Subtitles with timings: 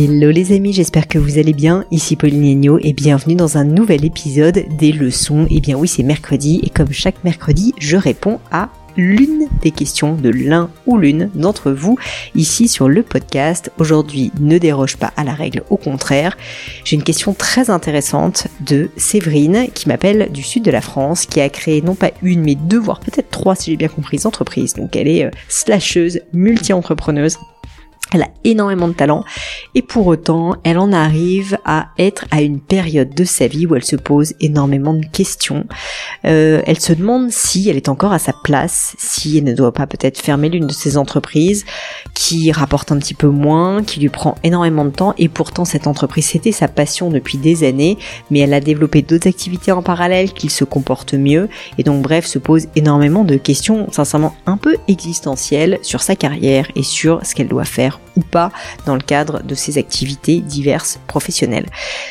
[0.00, 1.84] Hello les amis, j'espère que vous allez bien.
[1.90, 5.46] Ici Pauline Agneau et bienvenue dans un nouvel épisode des leçons.
[5.50, 9.72] Et eh bien oui, c'est mercredi et comme chaque mercredi, je réponds à l'une des
[9.72, 11.98] questions de l'un ou l'une d'entre vous
[12.36, 13.72] ici sur le podcast.
[13.78, 16.38] Aujourd'hui, ne déroge pas à la règle, au contraire.
[16.84, 21.40] J'ai une question très intéressante de Séverine qui m'appelle du sud de la France, qui
[21.40, 24.74] a créé non pas une mais deux, voire peut-être trois si j'ai bien compris, entreprises.
[24.74, 27.36] Donc elle est euh, multi-entrepreneuse
[28.12, 29.24] elle a énormément de talent.
[29.74, 33.74] Et pour autant, elle en arrive à être à une période de sa vie où
[33.74, 35.66] elle se pose énormément de questions.
[36.24, 39.72] Euh, elle se demande si elle est encore à sa place, si elle ne doit
[39.72, 41.64] pas peut-être fermer l'une de ses entreprises
[42.14, 45.14] qui rapporte un petit peu moins, qui lui prend énormément de temps.
[45.18, 47.98] Et pourtant cette entreprise c'était sa passion depuis des années,
[48.30, 51.48] mais elle a développé d'autres activités en parallèle qu'il se comporte mieux.
[51.76, 56.70] Et donc bref se pose énormément de questions sincèrement un peu existentielles sur sa carrière
[56.74, 58.50] et sur ce qu'elle doit faire ou pas
[58.86, 61.66] dans le cadre de ses activités diverses professionnelles.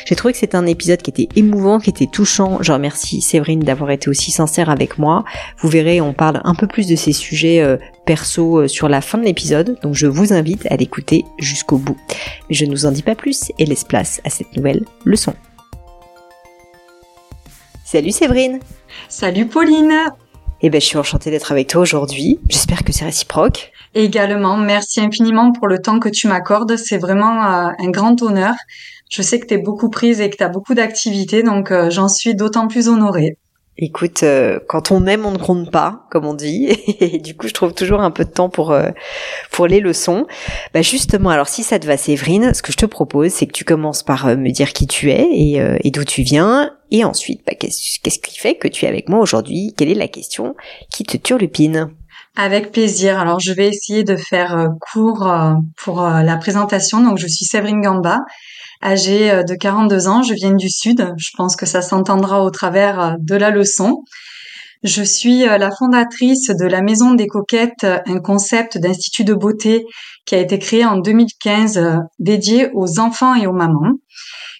[0.06, 2.58] J'ai trouvé que c'était un épisode qui était émouvant, qui était touchant.
[2.62, 5.24] Je remercie Séverine d'avoir été aussi sincère avec moi.
[5.58, 9.00] Vous verrez, on parle un peu plus de ces sujets euh, perso euh, sur la
[9.00, 11.96] fin de l'épisode, donc je vous invite à l'écouter jusqu'au bout.
[12.48, 15.34] Mais je ne vous en dis pas plus et laisse place à cette nouvelle leçon.
[17.84, 18.60] Salut Séverine
[19.08, 19.94] Salut Pauline
[20.60, 22.38] Eh ben je suis enchantée d'être avec toi aujourd'hui.
[22.48, 23.72] J'espère que c'est réciproque.
[23.94, 26.76] Également, merci infiniment pour le temps que tu m'accordes.
[26.76, 28.54] C'est vraiment euh, un grand honneur.
[29.10, 31.88] Je sais que tu es beaucoup prise et que tu as beaucoup d'activités, donc euh,
[31.90, 33.38] j'en suis d'autant plus honorée.
[33.80, 36.66] Écoute, euh, quand on aime, on ne compte pas, comme on dit.
[37.00, 38.76] Et du coup, je trouve toujours un peu de temps pour
[39.52, 40.26] pour les leçons.
[40.74, 43.52] Bah justement, alors si ça te va, Séverine, ce que je te propose, c'est que
[43.52, 47.42] tu commences par me dire qui tu es et, et d'où tu viens, et ensuite,
[47.46, 49.74] bah, qu'est-ce qu'est-ce qui fait que tu es avec moi aujourd'hui?
[49.76, 50.56] Quelle est la question
[50.90, 51.92] qui te turlupine?
[52.38, 53.18] Avec plaisir.
[53.18, 57.02] Alors, je vais essayer de faire euh, court euh, pour euh, la présentation.
[57.02, 58.20] Donc, je suis Séverine Gamba,
[58.80, 60.22] âgée de 42 ans.
[60.22, 61.12] Je viens du Sud.
[61.18, 64.04] Je pense que ça s'entendra au travers de la leçon.
[64.84, 69.84] Je suis la fondatrice de la Maison des Coquettes, un concept d'institut de beauté
[70.24, 71.80] qui a été créé en 2015
[72.20, 73.94] dédié aux enfants et aux mamans.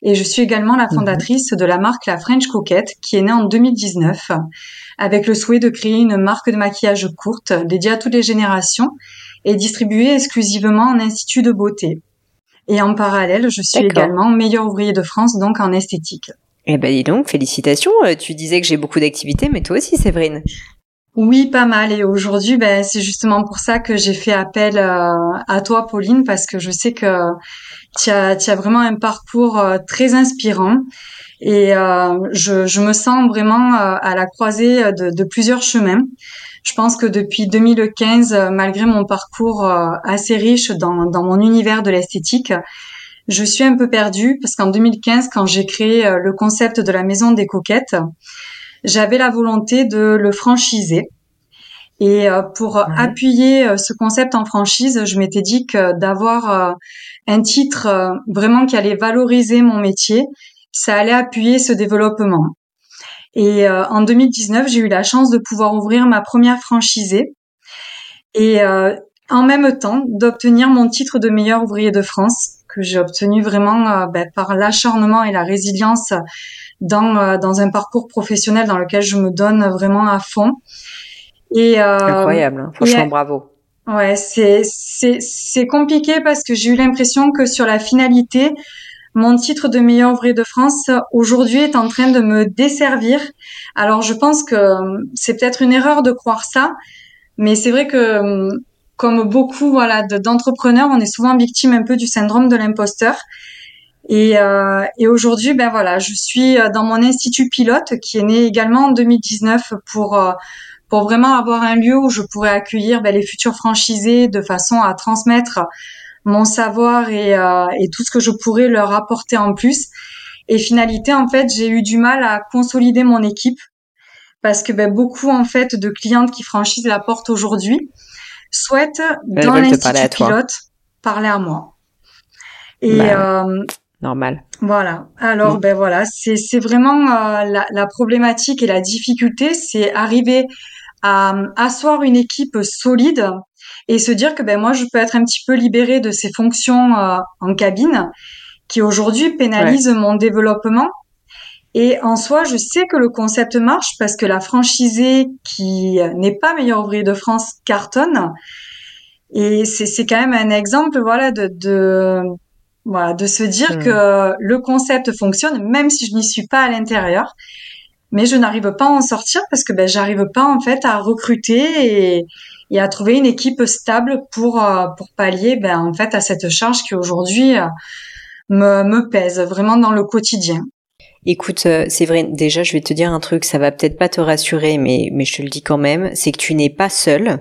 [0.02, 0.94] Et je suis également la mhm.
[0.94, 4.32] fondatrice de la marque La French Coquette qui est née en 2019
[4.98, 8.90] avec le souhait de créer une marque de maquillage courte dédiée à toutes les générations
[9.44, 12.02] et distribuée exclusivement en institut de beauté.
[12.66, 16.32] Et en parallèle, je suis également meilleur ouvrier de France, donc en esthétique.
[16.70, 17.92] Eh ben dis donc, félicitations.
[18.04, 20.42] Euh, tu disais que j'ai beaucoup d'activités, mais toi aussi, Séverine.
[21.16, 21.90] Oui, pas mal.
[21.90, 25.12] Et aujourd'hui, ben, c'est justement pour ça que j'ai fait appel euh,
[25.48, 27.32] à toi, Pauline, parce que je sais que
[27.98, 30.76] tu as, as vraiment un parcours euh, très inspirant.
[31.40, 36.02] Et euh, je, je, me sens vraiment à la croisée de, de, plusieurs chemins.
[36.64, 39.64] Je pense que depuis 2015, malgré mon parcours
[40.04, 42.52] assez riche dans, dans mon univers de l'esthétique,
[43.28, 47.02] je suis un peu perdue parce qu'en 2015, quand j'ai créé le concept de la
[47.02, 47.96] maison des coquettes,
[48.84, 51.08] j'avais la volonté de le franchiser.
[52.00, 56.76] Et pour appuyer ce concept en franchise, je m'étais dit que d'avoir
[57.28, 60.24] un titre euh, vraiment qui allait valoriser mon métier,
[60.72, 62.56] ça allait appuyer ce développement.
[63.34, 67.34] Et euh, en 2019, j'ai eu la chance de pouvoir ouvrir ma première franchisée
[68.34, 68.96] et euh,
[69.30, 74.06] en même temps d'obtenir mon titre de meilleur ouvrier de France que j'ai obtenu vraiment
[74.06, 76.12] ben, par l'acharnement et la résilience
[76.80, 80.52] dans, dans un parcours professionnel dans lequel je me donne vraiment à fond.
[81.54, 82.70] Et, Incroyable, hein.
[82.74, 83.50] franchement bravo.
[83.88, 88.52] Ouais, c'est c'est c'est compliqué parce que j'ai eu l'impression que sur la finalité,
[89.14, 93.18] mon titre de meilleur ouvrier de France aujourd'hui est en train de me desservir.
[93.74, 96.74] Alors je pense que euh, c'est peut-être une erreur de croire ça,
[97.38, 98.50] mais c'est vrai que euh,
[98.98, 103.16] comme beaucoup voilà d'entrepreneurs, on est souvent victime un peu du syndrome de l'imposteur.
[104.10, 108.44] Et, euh, et aujourd'hui, ben voilà, je suis dans mon institut pilote qui est né
[108.44, 110.18] également en 2019 pour
[110.88, 114.80] pour vraiment avoir un lieu où je pourrais accueillir ben, les futurs franchisés de façon
[114.80, 115.60] à transmettre
[116.24, 119.88] mon savoir et, euh, et tout ce que je pourrais leur apporter en plus.
[120.48, 123.60] Et finalité, en fait, j'ai eu du mal à consolider mon équipe
[124.40, 127.90] parce que ben, beaucoup en fait de clientes qui franchissent la porte aujourd'hui
[128.50, 130.52] souhaitent dans l'institut pilote
[131.02, 131.74] parler à moi.
[132.80, 133.64] Et bah, euh,
[134.00, 134.44] normal.
[134.60, 135.08] Voilà.
[135.18, 135.60] Alors mm.
[135.60, 140.46] ben voilà, c'est c'est vraiment euh, la, la, problématique et la difficulté, c'est arriver
[141.02, 143.30] à asseoir une équipe solide
[143.88, 146.30] et se dire que ben moi je peux être un petit peu libérée de ces
[146.34, 148.10] fonctions euh, en cabine
[148.68, 150.88] qui aujourd'hui pénalisent mon développement.
[151.80, 156.34] Et en soi, je sais que le concept marche parce que la franchisée qui n'est
[156.34, 158.32] pas meilleur ouvrier de France cartonne.
[159.32, 162.20] Et c'est quand même un exemple, voilà, de, de
[162.84, 163.84] voilà, de se dire hmm.
[163.84, 167.36] que le concept fonctionne, même si je n'y suis pas à l'intérieur.
[168.10, 170.98] Mais je n'arrive pas à en sortir parce que ben, j'arrive pas en fait à
[170.98, 172.24] recruter et,
[172.72, 176.48] et à trouver une équipe stable pour euh, pour pallier ben en fait à cette
[176.48, 177.66] charge qui aujourd'hui euh,
[178.48, 180.64] me, me pèse vraiment dans le quotidien.
[181.26, 182.24] Écoute, euh, c'est vrai.
[182.24, 183.44] Déjà, je vais te dire un truc.
[183.44, 186.10] Ça va peut-être pas te rassurer, mais mais je te le dis quand même.
[186.14, 187.40] C'est que tu n'es pas seule.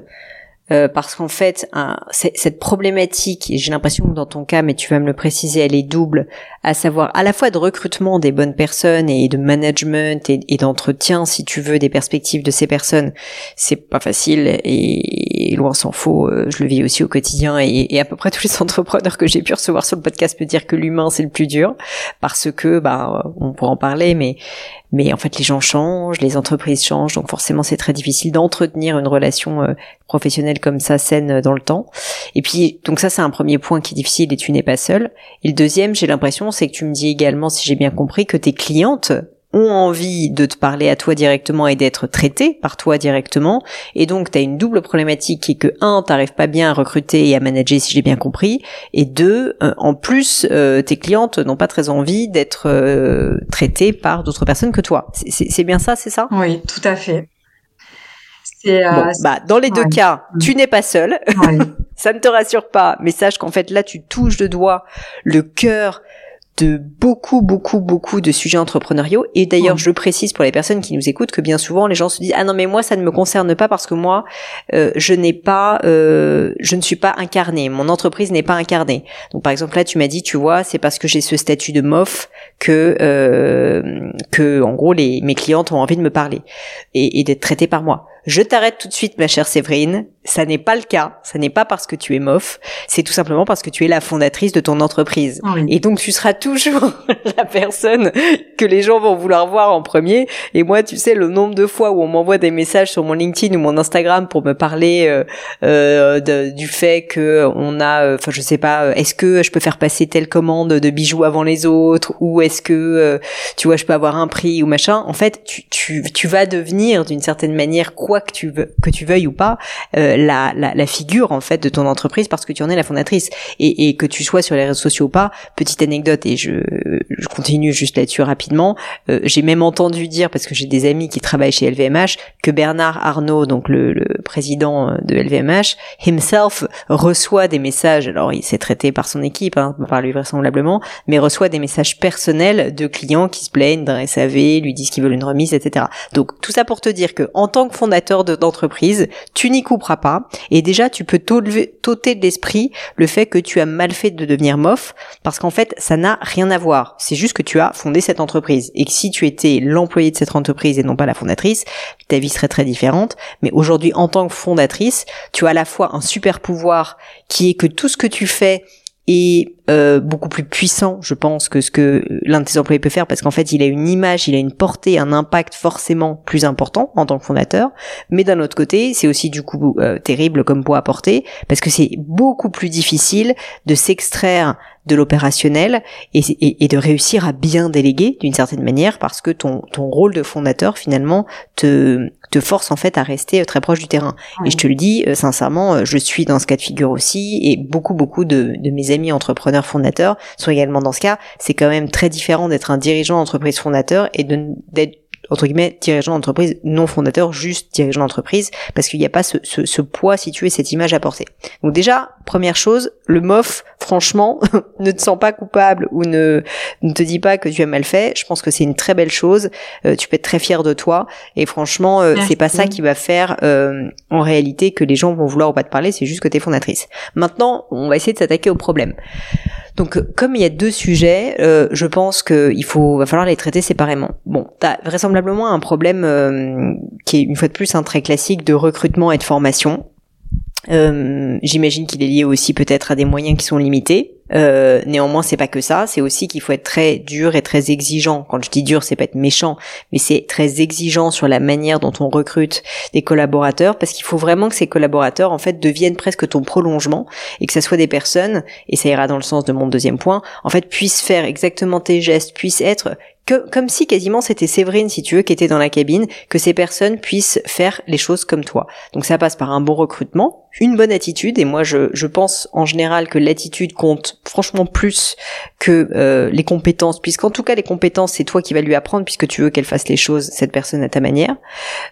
[0.70, 1.70] Euh, parce qu'en fait,
[2.12, 5.76] cette problématique, j'ai l'impression que dans ton cas, mais tu vas me le préciser, elle
[5.76, 6.28] est double,
[6.62, 11.26] à savoir à la fois de recrutement des bonnes personnes et de management et, d'entretien,
[11.26, 13.14] si tu veux, des perspectives de ces personnes.
[13.56, 16.28] C'est pas facile et, loin s'en faut.
[16.28, 19.18] Euh, je le vis aussi au quotidien et, et à peu près tous les entrepreneurs
[19.18, 21.76] que j'ai pu recevoir sur le podcast peuvent dire que l'humain c'est le plus dur
[22.20, 24.36] parce que, bah, on pourra en parler, mais
[24.92, 28.98] mais en fait les gens changent, les entreprises changent, donc forcément c'est très difficile d'entretenir
[28.98, 29.74] une relation euh,
[30.08, 31.88] professionnelle comme ça saine euh, dans le temps.
[32.36, 34.78] Et puis donc ça c'est un premier point qui est difficile et tu n'es pas
[34.78, 35.12] seul.
[35.44, 38.26] Et le deuxième, j'ai l'impression, c'est que tu me dis également, si j'ai bien compris,
[38.26, 39.12] que tes clientes
[39.58, 43.64] ont envie de te parler à toi directement et d'être traité par toi directement.
[43.96, 46.74] Et donc, tu as une double problématique qui est que, un, t'arrives pas bien à
[46.74, 48.62] recruter et à manager, si j'ai bien compris.
[48.94, 53.94] Et deux, euh, en plus, euh, tes clientes n'ont pas très envie d'être euh, traitées
[53.94, 55.12] par d'autres personnes que toi.
[55.14, 56.28] C'est bien ça, c'est ça?
[56.32, 57.28] Oui, tout à fait.
[58.66, 61.20] Bon, bah, dans les deux cas, tu n'es pas seul.
[61.96, 64.84] ça ne te rassure pas, mais sache qu'en fait là, tu touches de doigt
[65.24, 66.02] le cœur
[66.58, 69.26] de beaucoup, beaucoup, beaucoup de sujets entrepreneuriaux.
[69.36, 72.10] Et d'ailleurs, je précise pour les personnes qui nous écoutent que bien souvent, les gens
[72.10, 74.26] se disent ah non mais moi ça ne me concerne pas parce que moi
[74.74, 79.06] euh, je n'ai pas, euh, je ne suis pas incarné, mon entreprise n'est pas incarnée.
[79.32, 81.72] Donc par exemple là, tu m'as dit, tu vois, c'est parce que j'ai ce statut
[81.72, 86.42] de MOF que euh, que en gros les mes clientes ont envie de me parler
[86.94, 88.08] et, et d'être traitées par moi.
[88.28, 90.06] Je t'arrête tout de suite, ma chère Séverine.
[90.26, 91.20] Ça n'est pas le cas.
[91.24, 92.60] Ça n'est pas parce que tu es mof.
[92.90, 95.40] C'est tout simplement parce que tu es la fondatrice de ton entreprise.
[95.46, 96.92] Ah Et donc, tu seras toujours
[97.38, 98.12] la personne
[98.58, 100.28] que les gens vont vouloir voir en premier.
[100.54, 103.14] Et moi, tu sais, le nombre de fois où on m'envoie des messages sur mon
[103.14, 105.24] LinkedIn ou mon Instagram pour me parler euh,
[105.64, 109.62] euh, du fait que on a, euh, enfin, je sais pas, est-ce que je peux
[109.62, 113.22] faire passer telle commande de bijoux avant les autres ou est-ce que,
[113.56, 115.06] tu vois, je peux avoir un prix ou machin.
[115.08, 118.90] En fait, tu, tu, tu vas devenir d'une certaine manière quoi que tu veux, que
[118.90, 119.58] tu veuilles ou pas,
[119.96, 122.76] euh, la, la, la, figure en fait de ton entreprise parce que tu en es
[122.76, 125.32] la fondatrice et, et que tu sois sur les réseaux sociaux ou pas.
[125.56, 126.62] Petite anecdote et je,
[127.10, 128.76] je continue juste là-dessus rapidement.
[129.10, 132.52] Euh, j'ai même entendu dire parce que j'ai des amis qui travaillent chez LVMH que
[132.52, 138.08] Bernard Arnault, donc le, le président de LVMH, himself reçoit des messages.
[138.08, 142.00] Alors il s'est traité par son équipe, hein, par lui vraisemblablement, mais reçoit des messages
[142.00, 145.86] personnels de clients qui se plaignent d'un SAV, lui disent qu'ils veulent une remise, etc.
[146.14, 149.98] Donc tout ça pour te dire que en tant que fondateur d'entreprise, tu n'y couperas
[149.98, 150.28] pas.
[150.52, 154.26] Et déjà, tu peux t'ôter de l'esprit le fait que tu as mal fait de
[154.26, 156.96] devenir MOF, parce qu'en fait, ça n'a rien à voir.
[157.00, 158.72] C'est juste que tu as fondé cette entreprise.
[158.76, 161.66] Et que si tu étais l'employé de cette entreprise et non pas la fondatrice,
[162.08, 163.16] ta vie serait très différente.
[163.42, 166.98] Mais aujourd'hui, en tant que fondatrice, tu as à la fois un super pouvoir
[167.28, 168.64] qui est que tout ce que tu fais
[169.08, 172.90] est euh, beaucoup plus puissant, je pense, que ce que l'un de tes employés peut
[172.90, 176.16] faire, parce qu'en fait, il a une image, il a une portée, un impact forcément
[176.26, 177.72] plus important en tant que fondateur.
[178.10, 181.60] Mais d'un autre côté, c'est aussi du coup euh, terrible comme poids à porter, parce
[181.60, 183.34] que c'est beaucoup plus difficile
[183.66, 185.84] de s'extraire de l'opérationnel
[186.14, 190.14] et, et, de réussir à bien déléguer d'une certaine manière, parce que ton, ton rôle
[190.14, 191.26] de fondateur finalement
[191.58, 194.16] te, te force en fait à rester très proche du terrain.
[194.46, 197.58] Et je te le dis sincèrement, je suis dans ce cas de figure aussi, et
[197.58, 201.18] beaucoup beaucoup de, de mes amis entrepreneurs fondateurs sont également dans ce cas.
[201.40, 206.14] C'est quand même très différent d'être un dirigeant d'entreprise fondateur et d'être entre guillemets dirigeant
[206.14, 210.18] d'entreprise non fondateur juste dirigeant d'entreprise parce qu'il n'y a pas ce, ce, ce, poids
[210.18, 211.26] si tu es cette image à porter.
[211.64, 214.40] Donc déjà première chose le MOF franchement
[214.80, 216.44] ne te sens pas coupable ou ne
[216.82, 218.18] ne te dis pas que tu as mal fait.
[218.18, 219.50] Je pense que c'est une très belle chose.
[219.86, 221.08] Euh, tu peux être très fier de toi.
[221.36, 225.14] Et franchement euh, c'est pas ça qui va faire euh, en réalité que les gens
[225.14, 225.92] vont vouloir ou pas te parler.
[225.92, 226.88] C'est juste que tu es fondatrice.
[227.16, 228.94] Maintenant on va essayer de s'attaquer au problème
[229.78, 233.36] donc, comme il y a deux sujets, euh, je pense qu'il faut, va falloir les
[233.36, 234.10] traiter séparément.
[234.26, 236.74] Bon, t'as vraisemblablement un problème euh,
[237.06, 239.86] qui est une fois de plus un très classique de recrutement et de formation.
[240.70, 244.17] Euh, J'imagine qu'il est lié aussi peut-être à des moyens qui sont limités.
[244.34, 245.88] Euh, néanmoins, c'est pas que ça.
[245.88, 248.26] C'est aussi qu'il faut être très dur et très exigeant.
[248.30, 249.58] Quand je dis dur, c'est pas être méchant,
[249.92, 254.18] mais c'est très exigeant sur la manière dont on recrute des collaborateurs, parce qu'il faut
[254.18, 257.06] vraiment que ces collaborateurs, en fait, deviennent presque ton prolongement
[257.40, 259.98] et que ça soit des personnes, et ça ira dans le sens de mon deuxième
[259.98, 264.48] point, en fait, puissent faire exactement tes gestes, puissent être que, comme si quasiment c'était
[264.48, 267.98] Séverine, si tu veux, qui était dans la cabine, que ces personnes puissent faire les
[267.98, 268.66] choses comme toi.
[268.94, 272.48] Donc ça passe par un bon recrutement, une bonne attitude et moi je, je pense
[272.54, 275.16] en général que l'attitude compte franchement plus
[275.60, 279.06] que euh, les compétences puisqu'en tout cas les compétences c'est toi qui vas lui apprendre
[279.06, 281.36] puisque tu veux qu'elle fasse les choses cette personne à ta manière.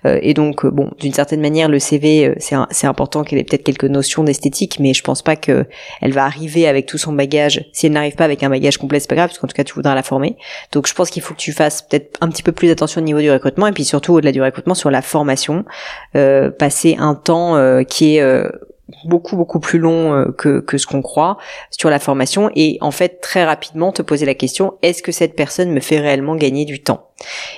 [0.05, 3.43] Euh, et donc euh, bon d'une certaine manière le CV c'est c'est important qu'elle ait
[3.43, 5.65] peut-être quelques notions d'esthétique mais je pense pas que
[6.01, 8.99] elle va arriver avec tout son bagage si elle n'arrive pas avec un bagage complet
[8.99, 10.37] c'est pas grave parce qu'en tout cas tu voudras la former.
[10.71, 13.03] Donc je pense qu'il faut que tu fasses peut-être un petit peu plus attention au
[13.03, 15.65] niveau du recrutement et puis surtout au-delà du recrutement sur la formation.
[16.13, 18.21] Passer un temps qui est
[19.05, 21.37] beaucoup beaucoup plus long euh, que, que ce qu'on croit
[21.71, 22.51] sur la formation.
[22.55, 25.99] Et en fait très rapidement te poser la question est-ce que cette personne me fait
[25.99, 27.09] réellement gagner du temps?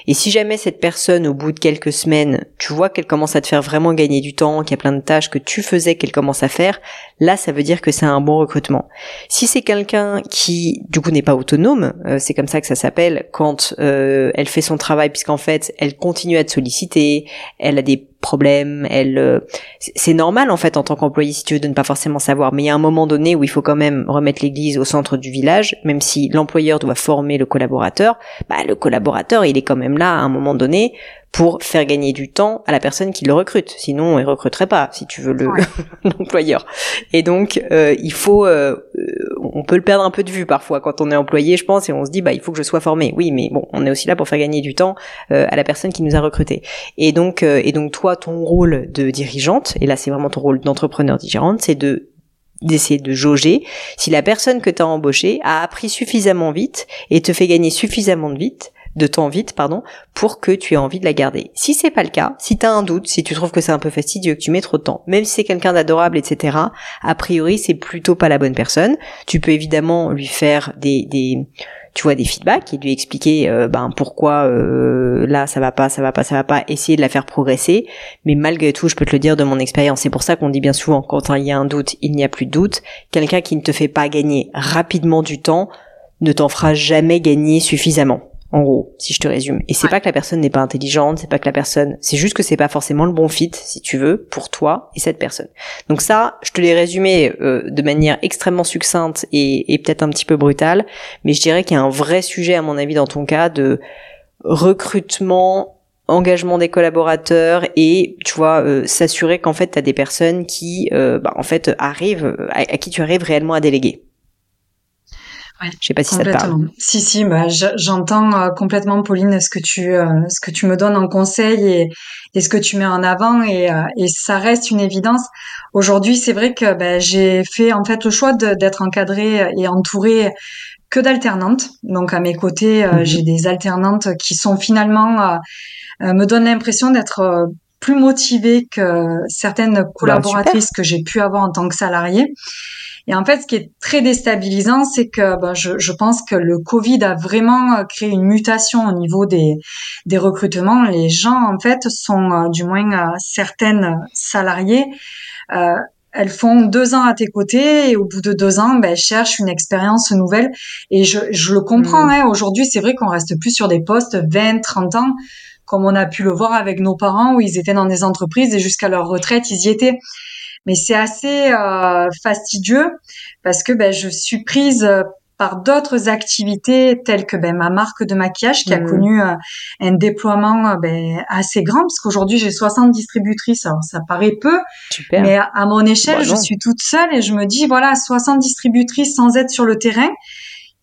[0.06, 3.42] Et si jamais cette personne, au bout de quelques semaines, tu vois qu'elle commence à
[3.42, 5.96] te faire vraiment gagner du temps, qu'il y a plein de tâches que tu faisais
[5.96, 6.80] qu'elle commence à faire,
[7.20, 8.88] là, ça veut dire que c'est un bon recrutement.
[9.30, 12.76] Si c'est quelqu'un qui, du coup, n'est pas autonome, euh, c'est comme ça que ça
[12.76, 17.26] s'appelle, quand euh, elle fait son travail, puisqu'en fait, elle continue à te solliciter,
[17.60, 19.40] elle a des problèmes, elle, euh,
[19.96, 22.52] c'est normal en fait en tant qu'employé si tu veux de ne pas forcément savoir,
[22.52, 24.86] mais il y a un moment donné où il faut quand même remettre l'église au
[24.86, 28.18] centre du village, même si l'employeur doit former le collaborateur,
[28.50, 30.94] bah le collaborateur il est quand même là à un moment donné
[31.32, 33.70] pour faire gagner du temps à la personne qui le recrute.
[33.78, 35.48] Sinon, il recruterait pas, si tu veux, le
[36.04, 36.66] l'employeur.
[37.14, 38.76] Et donc, euh, il faut, euh,
[39.40, 41.90] on peut le perdre un peu de vue parfois quand on est employé, je pense,
[41.90, 43.14] et on se dit, bah, il faut que je sois formé.
[43.16, 44.96] Oui, mais bon, on est aussi là pour faire gagner du temps
[45.32, 46.64] euh, à la personne qui nous a recruté.
[46.98, 50.60] Et donc, et donc, toi, ton rôle de dirigeante, et là, c'est vraiment ton rôle
[50.60, 52.10] d'entrepreneur dirigeante, c'est de
[52.64, 53.64] d'essayer de jauger
[53.98, 57.70] si la personne que tu as embauchée a appris suffisamment vite et te fait gagner
[57.70, 61.52] suffisamment de vite de temps vite, pardon, pour que tu aies envie de la garder.
[61.54, 63.72] Si c'est pas le cas, si tu as un doute, si tu trouves que c'est
[63.72, 66.58] un peu fastidieux, que tu mets trop de temps, même si c'est quelqu'un d'adorable, etc.,
[67.02, 68.98] a priori, c'est plutôt pas la bonne personne.
[69.26, 71.48] Tu peux évidemment lui faire des, des
[71.98, 75.90] tu vois des feedbacks et lui expliquer euh, ben pourquoi euh, là ça va pas
[75.90, 77.88] ça va pas ça va pas essayer de la faire progresser
[78.24, 80.50] mais malgré tout je peux te le dire de mon expérience c'est pour ça qu'on
[80.50, 82.84] dit bien souvent quand il y a un doute il n'y a plus de doute
[83.10, 85.70] quelqu'un qui ne te fait pas gagner rapidement du temps
[86.22, 89.62] ne t'en fera jamais gagner suffisamment en gros, si je te résume.
[89.68, 92.18] Et c'est pas que la personne n'est pas intelligente, c'est pas que la personne, c'est
[92.18, 95.20] juste que c'est pas forcément le bon fit, si tu veux, pour toi et cette
[95.20, 95.50] personne.
[95.90, 100.10] Donc ça, je te l'ai résumé euh, de manière extrêmement succincte et, et peut-être un
[100.10, 100.86] petit peu brutale,
[101.24, 103.50] mais je dirais qu'il y a un vrai sujet, à mon avis, dans ton cas,
[103.50, 103.82] de
[104.44, 105.78] recrutement
[106.08, 110.90] engagement des collaborateurs et tu vois euh, s'assurer qu'en fait tu as des personnes qui
[110.94, 114.04] euh, bah, en fait arrivent à, qui tu arrives réellement à déléguer
[115.62, 116.70] Ouais, je sais pas si ça te parle.
[116.78, 120.78] Si si, bah j'entends euh, complètement Pauline ce que tu euh, ce que tu me
[120.78, 121.90] donnes en conseil et,
[122.36, 125.24] et ce que tu mets en avant et, euh, et ça reste une évidence.
[125.74, 130.32] Aujourd'hui, c'est vrai que bah, j'ai fait en fait le choix d'être encadrée et entourée
[130.90, 131.70] que d'alternantes.
[131.82, 133.04] Donc à mes côtés, mhm.
[133.04, 135.40] j'ai des alternantes qui sont finalement
[136.00, 137.50] me donnent l'impression d'être
[137.80, 142.34] plus motivées que certaines bah, collaboratrices que j'ai pu avoir en tant que salariée.
[143.08, 146.36] Et en fait, ce qui est très déstabilisant, c'est que ben, je, je, pense que
[146.36, 149.56] le Covid a vraiment euh, créé une mutation au niveau des,
[150.06, 150.84] des recrutements.
[150.84, 154.86] Les gens, en fait, sont, euh, du moins euh, certaines salariées,
[155.54, 155.76] euh,
[156.12, 158.98] elles font deux ans à tes côtés et au bout de deux ans, ben, elles
[158.98, 160.52] cherchent une expérience nouvelle.
[160.92, 162.06] Et je, je le comprends.
[162.06, 162.10] Mm.
[162.10, 162.26] Hein.
[162.28, 165.16] Aujourd'hui, c'est vrai qu'on reste plus sur des postes 20, 30 ans
[165.68, 168.56] comme on a pu le voir avec nos parents où ils étaient dans des entreprises
[168.56, 170.00] et jusqu'à leur retraite, ils y étaient
[170.68, 172.92] mais c'est assez euh, fastidieux
[173.42, 175.02] parce que ben, je suis prise euh,
[175.38, 178.86] par d'autres activités telles que ben, ma marque de maquillage qui a mmh.
[178.86, 179.34] connu euh,
[179.80, 183.66] un déploiement ben, assez grand parce qu'aujourd'hui j'ai 60 distributrices.
[183.66, 184.60] Alors ça paraît peu,
[185.12, 188.40] mais à, mon échelle, bah je suis toute seule et je me dis voilà 60
[188.40, 190.10] distributrices sans être sur le terrain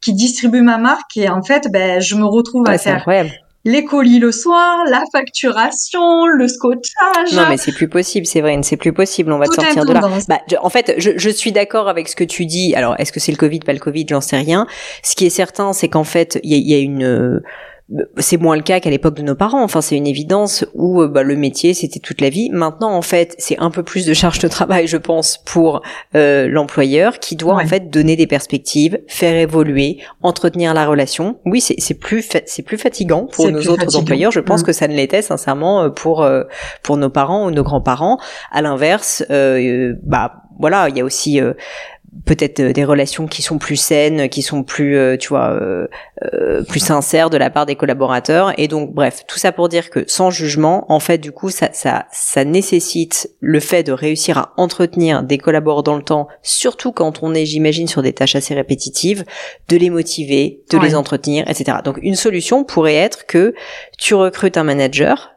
[0.00, 3.32] qui distribuent ma marque et en fait ben je me retrouve à faire incroyable
[3.64, 7.32] les colis le soir, la facturation, le scotchage.
[7.32, 9.32] Non, mais c'est plus possible, c'est vrai, c'est plus possible.
[9.32, 10.00] On va te sortir de là.
[10.28, 12.74] Bah, en fait, je, je suis d'accord avec ce que tu dis.
[12.74, 14.66] Alors, est-ce que c'est le Covid, pas le Covid, j'en sais rien.
[15.02, 17.40] Ce qui est certain, c'est qu'en fait, il y a, y a, une
[18.16, 19.62] c'est moins le cas qu'à l'époque de nos parents.
[19.62, 22.48] Enfin, c'est une évidence où euh, bah, le métier c'était toute la vie.
[22.50, 25.82] Maintenant, en fait, c'est un peu plus de charge de travail, je pense, pour
[26.14, 31.38] euh, l'employeur qui doit en fait donner des perspectives, faire évoluer, entretenir la relation.
[31.44, 34.32] Oui, c'est plus c'est plus fatigant pour nos autres employeurs.
[34.32, 34.66] Je pense mm.
[34.66, 36.26] que ça ne l'était sincèrement euh, pour
[36.82, 38.18] pour nos parents ou nos grands-parents.
[38.50, 41.40] À l'inverse, bah voilà, il y a aussi
[42.24, 45.86] peut-être euh, des relations qui sont plus saines, qui sont plus, euh, tu vois, euh,
[46.68, 48.52] plus sincères de la part des collaborateurs.
[48.58, 51.70] Et donc, bref, tout ça pour dire que sans jugement, en fait, du coup, ça,
[51.72, 56.92] ça, ça nécessite le fait de réussir à entretenir des collaborateurs dans le temps, surtout
[56.92, 59.24] quand on est, j'imagine, sur des tâches assez répétitives,
[59.68, 61.78] de les motiver, de les entretenir, etc.
[61.84, 63.54] Donc, une solution pourrait être que
[63.98, 65.34] tu recrutes un manager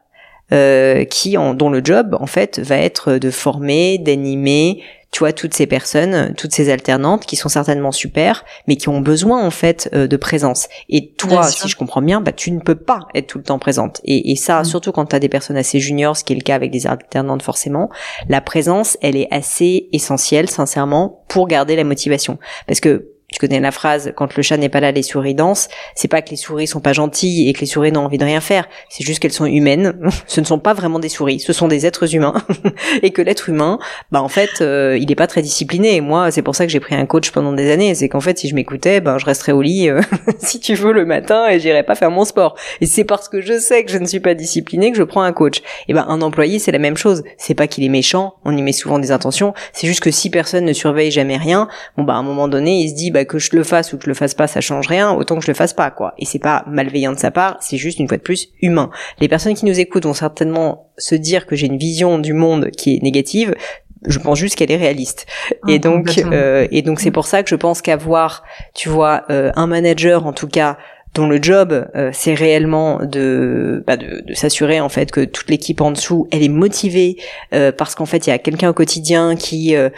[0.50, 5.32] euh, qui en, dont le job en fait va être de former, d'animer, tu vois
[5.32, 9.50] toutes ces personnes, toutes ces alternantes qui sont certainement super, mais qui ont besoin en
[9.50, 10.68] fait euh, de présence.
[10.88, 13.58] Et toi, si je comprends bien, bah tu ne peux pas être tout le temps
[13.58, 14.00] présente.
[14.04, 14.64] Et, et ça, mm.
[14.66, 16.86] surtout quand tu as des personnes assez juniors, ce qui est le cas avec des
[16.86, 17.88] alternantes forcément,
[18.28, 22.38] la présence, elle est assez essentielle, sincèrement, pour garder la motivation.
[22.66, 25.68] Parce que tu connais la phrase quand le chat n'est pas là les souris dansent.
[25.94, 28.24] C'est pas que les souris sont pas gentilles et que les souris n'ont envie de
[28.24, 28.66] rien faire.
[28.88, 30.00] C'est juste qu'elles sont humaines.
[30.26, 31.38] Ce ne sont pas vraiment des souris.
[31.38, 32.32] Ce sont des êtres humains.
[33.02, 33.78] Et que l'être humain
[34.10, 35.96] bah en fait euh, il est pas très discipliné.
[35.96, 37.94] Et moi c'est pour ça que j'ai pris un coach pendant des années.
[37.94, 40.00] C'est qu'en fait si je m'écoutais ben je resterais au lit euh,
[40.38, 42.56] si tu veux le matin et j'irais pas faire mon sport.
[42.80, 45.22] Et c'est parce que je sais que je ne suis pas discipliné que je prends
[45.22, 45.60] un coach.
[45.86, 47.22] Et ben un employé c'est la même chose.
[47.36, 49.52] C'est pas qu'il est méchant on y met souvent des intentions.
[49.74, 51.68] C'est juste que si personne ne surveille jamais rien
[51.98, 53.92] bon bah à un moment donné il se dit bah, bah, que je le fasse
[53.92, 55.90] ou que je le fasse pas, ça change rien, autant que je le fasse pas,
[55.90, 56.14] quoi.
[56.18, 58.90] Et c'est pas malveillant de sa part, c'est juste une fois de plus humain.
[59.18, 62.70] Les personnes qui nous écoutent vont certainement se dire que j'ai une vision du monde
[62.70, 63.56] qui est négative.
[64.06, 65.26] Je pense juste qu'elle est réaliste.
[65.66, 69.24] et ah, donc, euh, et donc c'est pour ça que je pense qu'avoir, tu vois,
[69.30, 70.78] euh, un manager en tout cas
[71.14, 75.48] dont le job euh, c'est réellement de, bah de, de s'assurer en fait que toute
[75.48, 77.16] l'équipe en dessous elle est motivée
[77.54, 79.88] euh, parce qu'en fait il y a quelqu'un au quotidien qui euh,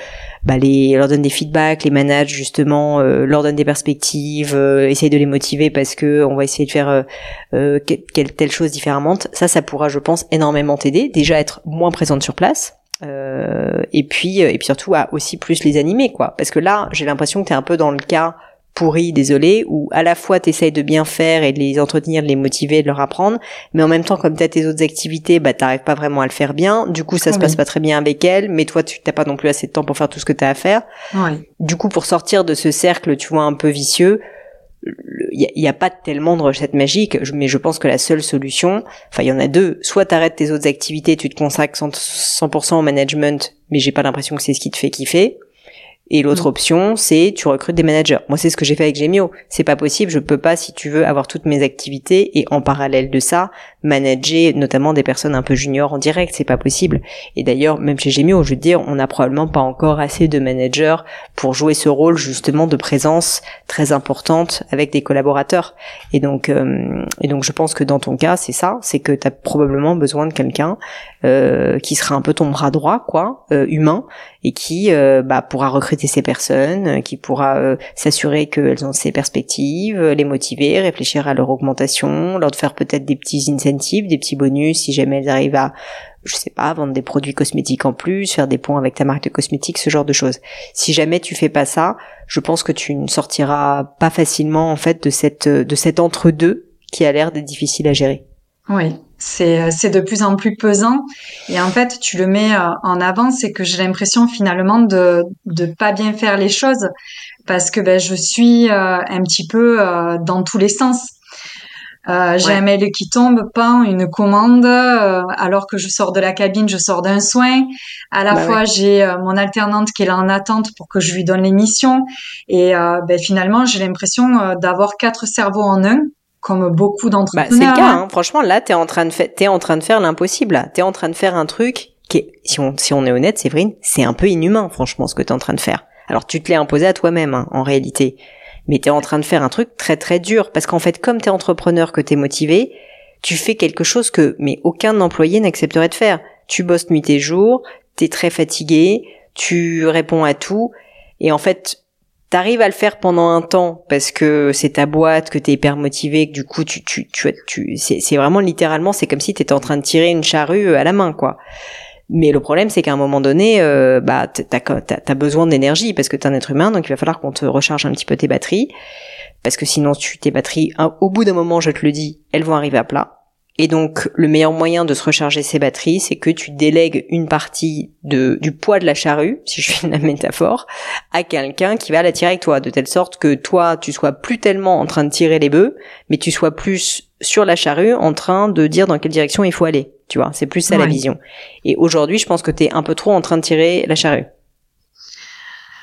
[0.44, 5.18] bah, les leur donne des feedbacks, les manage justement, leur donne des perspectives, essaye de
[5.18, 7.04] les motiver parce que on va essayer de faire
[7.52, 9.18] quelle telle chose différemment.
[9.34, 11.10] Ça, ça pourra, je pense, énormément t'aider.
[11.12, 12.78] Déjà être moins présente sur place.
[13.02, 17.04] et puis et puis surtout à aussi plus les animer quoi parce que là j'ai
[17.06, 18.36] l'impression que tu es un peu dans le cas
[18.80, 22.28] pourri, désolé, où à la fois t'essayes de bien faire et de les entretenir, de
[22.28, 23.38] les motiver, de leur apprendre,
[23.74, 26.32] mais en même temps, comme t'as tes autres activités, bah t'arrives pas vraiment à le
[26.32, 26.86] faire bien.
[26.86, 29.26] Du coup, ça se passe pas très bien avec elles, mais toi, tu t'as pas
[29.26, 30.80] non plus assez de temps pour faire tout ce que t'as à faire.
[31.58, 34.22] Du coup, pour sortir de ce cercle, tu vois, un peu vicieux,
[35.32, 38.82] il y, a, pas tellement de recettes magiques, mais je pense que la seule solution,
[39.12, 42.76] enfin il y en a deux, soit t'arrêtes tes autres activités, tu te consacres 100%
[42.76, 45.38] au management, mais j'ai pas l'impression que c'est ce qui te fait kiffer,
[46.10, 46.48] et l'autre mm.
[46.48, 48.18] option, c'est tu recrutes des managers.
[48.28, 49.30] Moi, c'est ce que j'ai fait avec Gemio.
[49.48, 50.10] C'est pas possible.
[50.10, 53.50] Je peux pas, si tu veux, avoir toutes mes activités et en parallèle de ça,
[53.82, 56.34] manager notamment des personnes un peu juniors en direct.
[56.34, 57.00] C'est pas possible.
[57.36, 60.38] Et d'ailleurs, même chez Gemio, je veux dire, on n'a probablement pas encore assez de
[60.38, 60.96] managers
[61.36, 65.74] pour jouer ce rôle justement de présence très importante avec des collaborateurs.
[66.12, 69.12] Et donc, euh, et donc, je pense que dans ton cas, c'est ça, c'est que
[69.12, 70.76] tu as probablement besoin de quelqu'un
[71.24, 74.06] euh, qui sera un peu ton bras droit, quoi, euh, humain,
[74.42, 78.92] et qui euh, bah, pourra recruter ces personnes, euh, qui pourra euh, s'assurer qu'elles ont
[78.92, 84.18] ces perspectives, les motiver, réfléchir à leur augmentation, leur faire peut-être des petits incentives, des
[84.18, 85.72] petits bonus si jamais elles arrivent à
[86.24, 89.24] je sais pas, vendre des produits cosmétiques en plus, faire des points avec ta marque
[89.24, 90.38] de cosmétiques, ce genre de choses.
[90.74, 94.76] Si jamais tu fais pas ça, je pense que tu ne sortiras pas facilement en
[94.76, 98.26] fait de cette de cet entre-deux qui a l'air d'être difficile à gérer.
[98.68, 101.04] Oui, c'est euh, c'est de plus en plus pesant.
[101.48, 105.22] Et en fait tu le mets euh, en avant c'est que j'ai l'impression finalement de
[105.44, 106.88] de pas bien faire les choses.
[107.46, 109.78] Parce que ben je suis euh, un petit peu
[110.22, 111.06] dans tous les sens.
[112.08, 116.32] Euh, j'ai un mail qui tombe, pas une commande, alors que je sors de la
[116.32, 117.62] cabine, je sors d'un soin.
[118.10, 121.14] À la bah fois, j'ai mon alternante qui est là en attente pour que je
[121.14, 122.04] lui donne l'émission.
[122.48, 126.00] Et ben, finalement, j'ai l'impression d'avoir quatre cerveaux en un
[126.40, 127.50] comme beaucoup d'entrepreneurs.
[127.50, 128.08] Bah, c'est le cas, hein.
[128.10, 130.70] franchement, là, t'es en train de faire, t'es en train de faire l'impossible.
[130.74, 133.38] T'es en train de faire un truc qui est, si on, si on est honnête,
[133.38, 135.86] Séverine, c'est un peu inhumain, franchement, ce que t'es en train de faire.
[136.08, 138.16] Alors, tu te l'es imposé à toi-même, hein, en réalité.
[138.66, 141.00] mais tu es en train de faire un truc très très dur parce qu'en fait
[141.00, 142.72] comme tu es entrepreneur que tu es motivé,
[143.22, 146.20] tu fais quelque chose que mais aucun employé n'accepterait de faire.
[146.46, 147.62] Tu bosses nuit et jour,
[147.96, 150.72] tu es très fatigué, tu réponds à tout
[151.20, 151.84] et en fait
[152.30, 155.76] t'arrives à le faire pendant un temps parce que c'est ta boîte, que t'es hyper
[155.76, 159.52] motivé, que du coup tu tu tu, tu c'est vraiment littéralement c'est comme si t'étais
[159.52, 161.36] en train de tirer une charrue à la main quoi.
[162.12, 164.58] Mais le problème, c'est qu'à un moment donné, euh, bah, t'as
[165.06, 167.44] as, besoin d'énergie parce que t'es un être humain, donc il va falloir qu'on te
[167.44, 168.66] recharge un petit peu tes batteries,
[169.44, 172.42] parce que sinon, tu tes batteries, au bout d'un moment, je te le dis, elles
[172.42, 173.19] vont arriver à plat.
[173.62, 177.28] Et donc, le meilleur moyen de se recharger ses batteries, c'est que tu délègues une
[177.28, 180.66] partie de, du poids de la charrue, si je fais la métaphore,
[181.12, 184.12] à quelqu'un qui va la tirer avec toi, de telle sorte que toi, tu sois
[184.12, 185.76] plus tellement en train de tirer les bœufs,
[186.08, 189.52] mais tu sois plus sur la charrue en train de dire dans quelle direction il
[189.52, 189.92] faut aller.
[190.08, 191.18] Tu vois, c'est plus ça la vision.
[191.66, 193.94] Et aujourd'hui, je pense que tu es un peu trop en train de tirer la
[193.94, 194.24] charrue.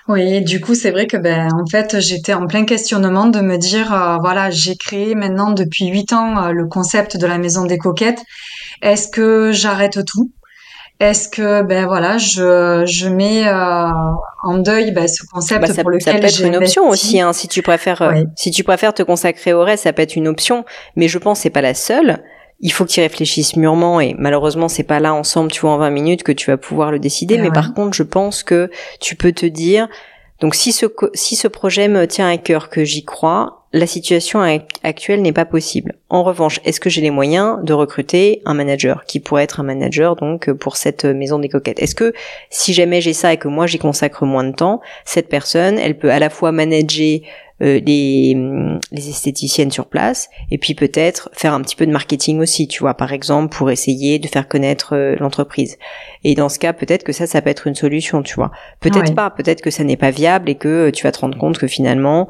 [0.08, 3.58] Oui, du coup, c'est vrai que ben en fait, j'étais en plein questionnement de me
[3.58, 7.66] dire euh, voilà, j'ai créé maintenant depuis huit ans euh, le concept de la maison
[7.66, 8.22] des coquettes.
[8.82, 10.32] Est-ce que j'arrête tout?
[11.00, 13.90] Est-ce que ben voilà, je je mets euh,
[14.44, 17.20] en deuil ben, ce concept bah, ça, pour lequel ça peut être une option aussi
[17.20, 20.28] hein, si tu préfères si tu préfères te consacrer au reste, ça peut être une
[20.28, 20.66] option,
[20.96, 22.24] mais je pense c'est pas la seule
[22.60, 25.78] il faut que tu réfléchisses mûrement et malheureusement c'est pas là ensemble tu vois en
[25.78, 27.36] 20 minutes que tu vas pouvoir le décider.
[27.36, 29.88] Eh mais par contre je pense que tu peux te dire
[30.40, 34.42] donc si ce si ce projet me tient à cœur que j'y crois la situation
[34.84, 35.96] actuelle n'est pas possible.
[36.10, 39.64] En revanche, est-ce que j'ai les moyens de recruter un manager qui pourrait être un
[39.64, 41.82] manager donc pour cette maison des coquettes?
[41.82, 42.14] Est-ce que
[42.50, 45.98] si jamais j'ai ça et que moi j'y consacre moins de temps, cette personne, elle
[45.98, 47.20] peut à la fois manager
[47.64, 48.38] euh, les,
[48.92, 52.82] les esthéticiennes sur place et puis peut-être faire un petit peu de marketing aussi, tu
[52.82, 55.80] vois, par exemple pour essayer de faire connaître euh, l'entreprise.
[56.24, 58.52] Et dans ce cas, peut-être que ça, ça peut être une solution, tu vois.
[58.80, 61.58] Peut-être pas, peut-être que ça n'est pas viable et que tu vas te rendre compte
[61.58, 62.30] que finalement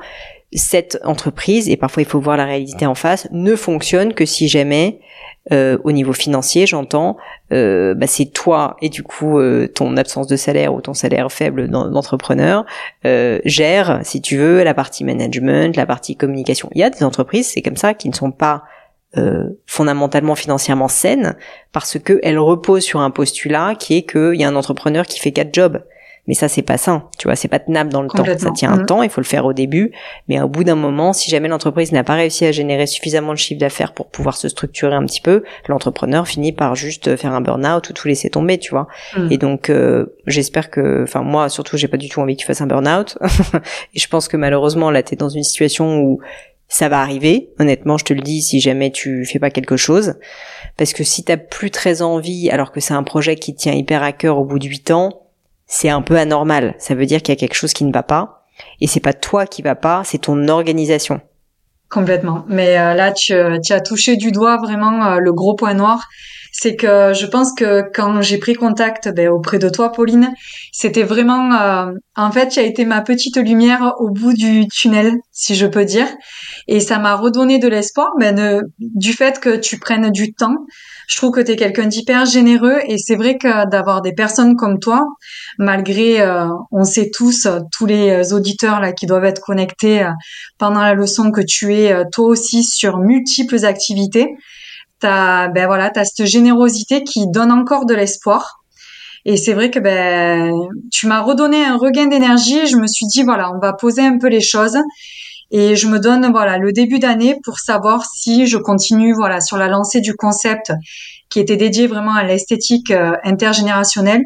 [0.53, 4.47] cette entreprise, et parfois il faut voir la réalité en face, ne fonctionne que si
[4.47, 4.99] jamais
[5.51, 7.17] euh, au niveau financier, j'entends,
[7.53, 11.31] euh, bah, c'est toi et du coup euh, ton absence de salaire ou ton salaire
[11.31, 12.65] faible d'entrepreneur
[13.05, 16.69] euh, gère, si tu veux, la partie management, la partie communication.
[16.73, 18.63] Il y a des entreprises, c'est comme ça, qui ne sont pas
[19.65, 21.35] fondamentalement financièrement saines
[21.71, 25.31] parce qu'elles reposent sur un postulat qui est qu'il y a un entrepreneur qui fait
[25.31, 25.81] quatre jobs.
[26.27, 27.03] Mais ça, c'est pas sain.
[27.17, 28.25] Tu vois, c'est pas tenable dans le temps.
[28.37, 28.85] Ça tient un mmh.
[28.85, 29.91] temps, il faut le faire au début.
[30.27, 33.37] Mais au bout d'un moment, si jamais l'entreprise n'a pas réussi à générer suffisamment de
[33.37, 37.41] chiffre d'affaires pour pouvoir se structurer un petit peu, l'entrepreneur finit par juste faire un
[37.41, 38.87] burn-out ou tout laisser tomber, tu vois.
[39.15, 39.31] Mmh.
[39.31, 42.47] Et donc, euh, j'espère que, enfin, moi, surtout, j'ai pas du tout envie que tu
[42.47, 43.17] fasses un burn-out.
[43.93, 46.19] et je pense que malheureusement, là, t'es dans une situation où
[46.67, 47.49] ça va arriver.
[47.59, 50.15] Honnêtement, je te le dis, si jamais tu fais pas quelque chose.
[50.75, 54.03] Parce que si t'as plus très envie, alors que c'est un projet qui tient hyper
[54.03, 55.26] à cœur au bout de huit ans,
[55.67, 56.75] c'est un peu anormal.
[56.79, 58.45] Ça veut dire qu'il y a quelque chose qui ne va pas.
[58.81, 61.21] Et c'est pas toi qui va pas, c'est ton organisation.
[61.89, 62.43] Complètement.
[62.49, 66.03] Mais euh, là, tu, tu, as touché du doigt vraiment euh, le gros point noir.
[66.51, 70.33] C'est que je pense que quand j'ai pris contact ben, auprès de toi, Pauline,
[70.71, 75.13] c'était vraiment, euh, en fait, tu as été ma petite lumière au bout du tunnel,
[75.31, 76.07] si je peux dire.
[76.67, 80.65] Et ça m'a redonné de l'espoir ben, du fait que tu prennes du temps
[81.07, 84.57] je trouve que tu es quelqu'un d'hyper généreux et c'est vrai que d'avoir des personnes
[84.57, 85.05] comme toi,
[85.57, 90.11] malgré, euh, on sait tous, tous les auditeurs là qui doivent être connectés euh,
[90.57, 94.35] pendant la leçon que tu es euh, toi aussi sur multiples activités,
[94.99, 98.59] t'as ben voilà, t'as cette générosité qui donne encore de l'espoir.
[99.23, 100.51] Et c'est vrai que ben
[100.91, 102.67] tu m'as redonné un regain d'énergie.
[102.67, 104.77] Je me suis dit voilà, on va poser un peu les choses
[105.51, 109.57] et je me donne voilà le début d'année pour savoir si je continue voilà sur
[109.57, 110.73] la lancée du concept
[111.29, 114.23] qui était dédié vraiment à l'esthétique euh, intergénérationnelle